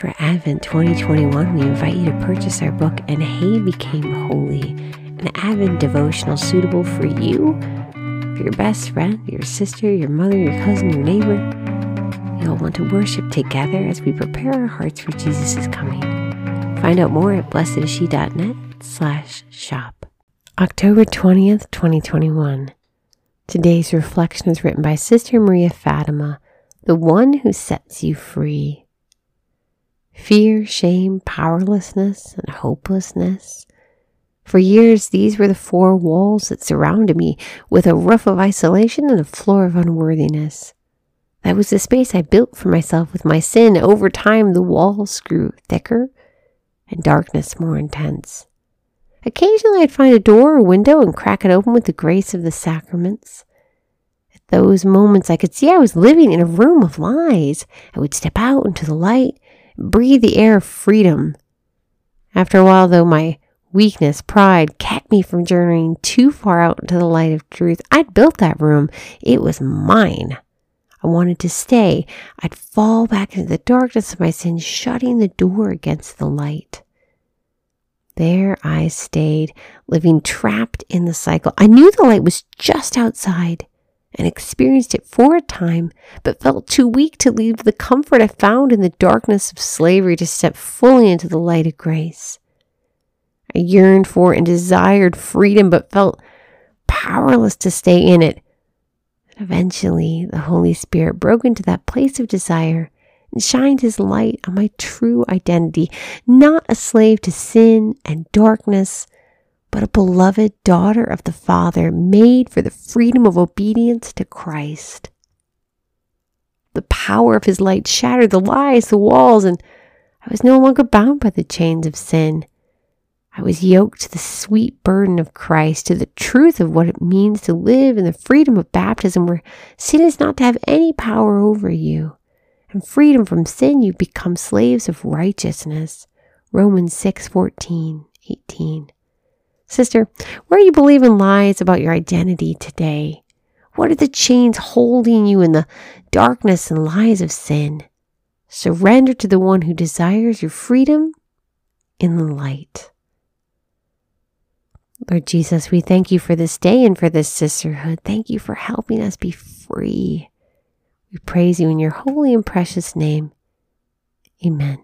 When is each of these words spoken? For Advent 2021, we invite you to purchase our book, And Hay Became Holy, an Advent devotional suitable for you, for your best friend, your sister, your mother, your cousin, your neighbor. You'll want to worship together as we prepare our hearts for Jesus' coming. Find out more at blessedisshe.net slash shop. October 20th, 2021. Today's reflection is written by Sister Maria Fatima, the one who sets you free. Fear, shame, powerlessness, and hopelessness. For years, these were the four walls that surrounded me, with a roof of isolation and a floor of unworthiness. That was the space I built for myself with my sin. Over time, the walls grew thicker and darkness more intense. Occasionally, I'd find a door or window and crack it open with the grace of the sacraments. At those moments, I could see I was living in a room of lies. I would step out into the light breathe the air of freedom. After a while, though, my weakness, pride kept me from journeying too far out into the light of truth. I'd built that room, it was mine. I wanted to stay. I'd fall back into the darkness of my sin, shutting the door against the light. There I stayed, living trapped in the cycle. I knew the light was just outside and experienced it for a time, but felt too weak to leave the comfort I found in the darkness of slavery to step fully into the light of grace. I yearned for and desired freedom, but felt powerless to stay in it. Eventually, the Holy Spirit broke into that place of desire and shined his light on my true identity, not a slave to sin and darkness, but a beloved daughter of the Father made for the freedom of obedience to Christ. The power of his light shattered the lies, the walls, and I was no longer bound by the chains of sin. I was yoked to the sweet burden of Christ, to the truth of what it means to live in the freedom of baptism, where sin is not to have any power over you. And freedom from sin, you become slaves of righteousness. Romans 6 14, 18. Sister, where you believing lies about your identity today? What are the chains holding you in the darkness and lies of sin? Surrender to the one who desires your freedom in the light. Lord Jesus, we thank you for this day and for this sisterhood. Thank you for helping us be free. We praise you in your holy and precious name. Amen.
For 0.00 0.14
Advent 0.18 0.62
2021, 0.62 1.56
we 1.56 1.60
invite 1.60 1.94
you 1.94 2.06
to 2.06 2.24
purchase 2.24 2.62
our 2.62 2.72
book, 2.72 3.00
And 3.06 3.22
Hay 3.22 3.58
Became 3.58 4.28
Holy, 4.28 4.70
an 4.70 5.28
Advent 5.34 5.78
devotional 5.78 6.38
suitable 6.38 6.84
for 6.84 7.04
you, 7.04 7.60
for 8.34 8.42
your 8.42 8.52
best 8.52 8.92
friend, 8.92 9.20
your 9.28 9.42
sister, 9.42 9.92
your 9.92 10.08
mother, 10.08 10.38
your 10.38 10.54
cousin, 10.64 10.88
your 10.88 11.02
neighbor. 11.02 11.36
You'll 12.40 12.56
want 12.56 12.76
to 12.76 12.88
worship 12.88 13.30
together 13.30 13.76
as 13.76 14.00
we 14.00 14.12
prepare 14.12 14.54
our 14.54 14.66
hearts 14.66 15.00
for 15.00 15.12
Jesus' 15.12 15.66
coming. 15.66 16.00
Find 16.80 16.98
out 16.98 17.10
more 17.10 17.34
at 17.34 17.50
blessedisshe.net 17.50 18.56
slash 18.82 19.44
shop. 19.50 20.06
October 20.58 21.04
20th, 21.04 21.70
2021. 21.72 22.72
Today's 23.46 23.92
reflection 23.92 24.48
is 24.48 24.64
written 24.64 24.80
by 24.80 24.94
Sister 24.94 25.38
Maria 25.38 25.68
Fatima, 25.68 26.40
the 26.84 26.94
one 26.94 27.34
who 27.34 27.52
sets 27.52 28.02
you 28.02 28.14
free. 28.14 28.79
Fear, 30.20 30.66
shame, 30.66 31.20
powerlessness, 31.24 32.34
and 32.34 32.54
hopelessness. 32.54 33.66
For 34.44 34.58
years, 34.58 35.08
these 35.08 35.38
were 35.38 35.48
the 35.48 35.54
four 35.54 35.96
walls 35.96 36.50
that 36.50 36.62
surrounded 36.62 37.16
me, 37.16 37.36
with 37.68 37.86
a 37.86 37.96
roof 37.96 38.26
of 38.26 38.38
isolation 38.38 39.10
and 39.10 39.18
a 39.18 39.24
floor 39.24 39.64
of 39.64 39.74
unworthiness. 39.74 40.72
That 41.42 41.56
was 41.56 41.70
the 41.70 41.78
space 41.78 42.14
I 42.14 42.22
built 42.22 42.56
for 42.56 42.68
myself 42.68 43.12
with 43.12 43.24
my 43.24 43.40
sin. 43.40 43.76
Over 43.76 44.08
time, 44.10 44.52
the 44.52 44.62
walls 44.62 45.20
grew 45.20 45.52
thicker 45.68 46.10
and 46.88 47.02
darkness 47.02 47.58
more 47.58 47.78
intense. 47.78 48.46
Occasionally, 49.24 49.80
I'd 49.80 49.90
find 49.90 50.14
a 50.14 50.20
door 50.20 50.58
or 50.58 50.62
window 50.62 51.00
and 51.00 51.16
crack 51.16 51.44
it 51.44 51.50
open 51.50 51.72
with 51.72 51.86
the 51.86 51.92
grace 51.92 52.34
of 52.34 52.42
the 52.42 52.52
sacraments. 52.52 53.44
At 54.34 54.42
those 54.48 54.84
moments, 54.84 55.28
I 55.28 55.36
could 55.36 55.54
see 55.54 55.70
I 55.70 55.78
was 55.78 55.96
living 55.96 56.32
in 56.32 56.40
a 56.40 56.46
room 56.46 56.82
of 56.82 56.98
lies. 56.98 57.66
I 57.94 58.00
would 58.00 58.14
step 58.14 58.36
out 58.36 58.66
into 58.66 58.84
the 58.86 58.94
light 58.94 59.40
breathe 59.80 60.22
the 60.22 60.36
air 60.36 60.56
of 60.56 60.64
freedom. 60.64 61.36
After 62.34 62.58
a 62.58 62.64
while, 62.64 62.86
though, 62.86 63.04
my 63.04 63.38
weakness, 63.72 64.22
pride 64.22 64.78
kept 64.78 65.10
me 65.10 65.22
from 65.22 65.44
journeying 65.44 65.96
too 66.02 66.30
far 66.30 66.60
out 66.60 66.80
into 66.80 66.98
the 66.98 67.06
light 67.06 67.32
of 67.32 67.48
truth. 67.50 67.80
I'd 67.90 68.14
built 68.14 68.38
that 68.38 68.60
room, 68.60 68.90
it 69.20 69.42
was 69.42 69.60
mine. 69.60 70.38
I 71.02 71.06
wanted 71.06 71.38
to 71.40 71.48
stay. 71.48 72.04
I'd 72.40 72.54
fall 72.54 73.06
back 73.06 73.36
into 73.36 73.48
the 73.48 73.58
darkness 73.58 74.12
of 74.12 74.20
my 74.20 74.30
sin, 74.30 74.58
shutting 74.58 75.18
the 75.18 75.28
door 75.28 75.70
against 75.70 76.18
the 76.18 76.28
light. 76.28 76.82
There 78.16 78.58
I 78.62 78.88
stayed, 78.88 79.54
living 79.86 80.20
trapped 80.20 80.84
in 80.90 81.06
the 81.06 81.14
cycle. 81.14 81.54
I 81.56 81.66
knew 81.66 81.90
the 81.90 82.02
light 82.02 82.22
was 82.22 82.44
just 82.58 82.98
outside 82.98 83.66
and 84.14 84.26
experienced 84.26 84.94
it 84.94 85.06
for 85.06 85.36
a 85.36 85.40
time, 85.40 85.92
but 86.22 86.40
felt 86.40 86.66
too 86.66 86.88
weak 86.88 87.16
to 87.18 87.30
leave 87.30 87.58
the 87.58 87.72
comfort 87.72 88.20
I 88.20 88.26
found 88.26 88.72
in 88.72 88.80
the 88.80 88.90
darkness 88.98 89.52
of 89.52 89.58
slavery 89.58 90.16
to 90.16 90.26
step 90.26 90.56
fully 90.56 91.10
into 91.10 91.28
the 91.28 91.38
light 91.38 91.66
of 91.66 91.76
grace. 91.76 92.38
I 93.54 93.58
yearned 93.58 94.06
for 94.06 94.32
and 94.32 94.44
desired 94.44 95.16
freedom, 95.16 95.70
but 95.70 95.90
felt 95.90 96.20
powerless 96.86 97.56
to 97.56 97.70
stay 97.70 98.00
in 98.00 98.22
it. 98.22 98.40
Eventually, 99.36 100.26
the 100.30 100.40
Holy 100.40 100.74
Spirit 100.74 101.14
broke 101.14 101.44
into 101.44 101.62
that 101.62 101.86
place 101.86 102.20
of 102.20 102.28
desire 102.28 102.90
and 103.32 103.42
shined 103.42 103.80
his 103.80 103.98
light 103.98 104.40
on 104.46 104.54
my 104.54 104.70
true 104.76 105.24
identity, 105.28 105.90
not 106.26 106.64
a 106.68 106.74
slave 106.74 107.20
to 107.22 107.32
sin 107.32 107.94
and 108.04 108.30
darkness, 108.32 109.06
but 109.70 109.82
a 109.82 109.88
beloved 109.88 110.52
daughter 110.64 111.04
of 111.04 111.24
the 111.24 111.32
Father 111.32 111.92
made 111.92 112.50
for 112.50 112.62
the 112.62 112.70
freedom 112.70 113.26
of 113.26 113.38
obedience 113.38 114.12
to 114.14 114.24
Christ. 114.24 115.10
The 116.74 116.82
power 116.82 117.36
of 117.36 117.44
his 117.44 117.60
light 117.60 117.86
shattered 117.86 118.30
the 118.30 118.40
lies, 118.40 118.88
the 118.88 118.98
walls, 118.98 119.44
and 119.44 119.62
I 120.24 120.30
was 120.30 120.44
no 120.44 120.58
longer 120.58 120.84
bound 120.84 121.20
by 121.20 121.30
the 121.30 121.44
chains 121.44 121.86
of 121.86 121.96
sin. 121.96 122.44
I 123.36 123.42
was 123.42 123.64
yoked 123.64 124.02
to 124.02 124.10
the 124.10 124.18
sweet 124.18 124.82
burden 124.82 125.18
of 125.18 125.34
Christ, 125.34 125.86
to 125.86 125.94
the 125.94 126.06
truth 126.06 126.60
of 126.60 126.74
what 126.74 126.88
it 126.88 127.00
means 127.00 127.40
to 127.42 127.54
live 127.54 127.96
in 127.96 128.04
the 128.04 128.12
freedom 128.12 128.56
of 128.56 128.72
baptism, 128.72 129.26
where 129.26 129.42
sin 129.76 130.00
is 130.00 130.18
not 130.18 130.36
to 130.38 130.44
have 130.44 130.58
any 130.66 130.92
power 130.92 131.38
over 131.38 131.70
you. 131.70 132.16
And 132.72 132.86
freedom 132.86 133.24
from 133.24 133.46
sin, 133.46 133.82
you 133.82 133.92
become 133.92 134.36
slaves 134.36 134.88
of 134.88 135.04
righteousness. 135.04 136.06
Romans 136.52 136.92
6 136.94 137.28
14, 137.28 138.04
18. 138.28 138.90
Sister, 139.70 140.08
where 140.48 140.58
you 140.58 140.72
believing 140.72 141.16
lies 141.16 141.60
about 141.60 141.80
your 141.80 141.92
identity 141.92 142.54
today? 142.54 143.22
What 143.76 143.92
are 143.92 143.94
the 143.94 144.08
chains 144.08 144.56
holding 144.58 145.26
you 145.26 145.40
in 145.42 145.52
the 145.52 145.64
darkness 146.10 146.72
and 146.72 146.84
lies 146.84 147.22
of 147.22 147.30
sin? 147.30 147.84
Surrender 148.48 149.14
to 149.14 149.28
the 149.28 149.38
one 149.38 149.62
who 149.62 149.72
desires 149.72 150.42
your 150.42 150.50
freedom 150.50 151.12
in 152.00 152.16
the 152.16 152.24
light. 152.24 152.90
Lord 155.08 155.24
Jesus, 155.24 155.70
we 155.70 155.80
thank 155.80 156.10
you 156.10 156.18
for 156.18 156.34
this 156.34 156.58
day 156.58 156.84
and 156.84 156.98
for 156.98 157.08
this 157.08 157.28
sisterhood. 157.28 158.00
Thank 158.04 158.28
you 158.28 158.40
for 158.40 158.56
helping 158.56 159.00
us 159.00 159.16
be 159.16 159.30
free. 159.30 160.30
We 161.12 161.18
praise 161.18 161.60
you 161.60 161.68
in 161.68 161.78
your 161.78 161.92
holy 161.92 162.34
and 162.34 162.44
precious 162.44 162.96
name. 162.96 163.30
Amen. 164.44 164.82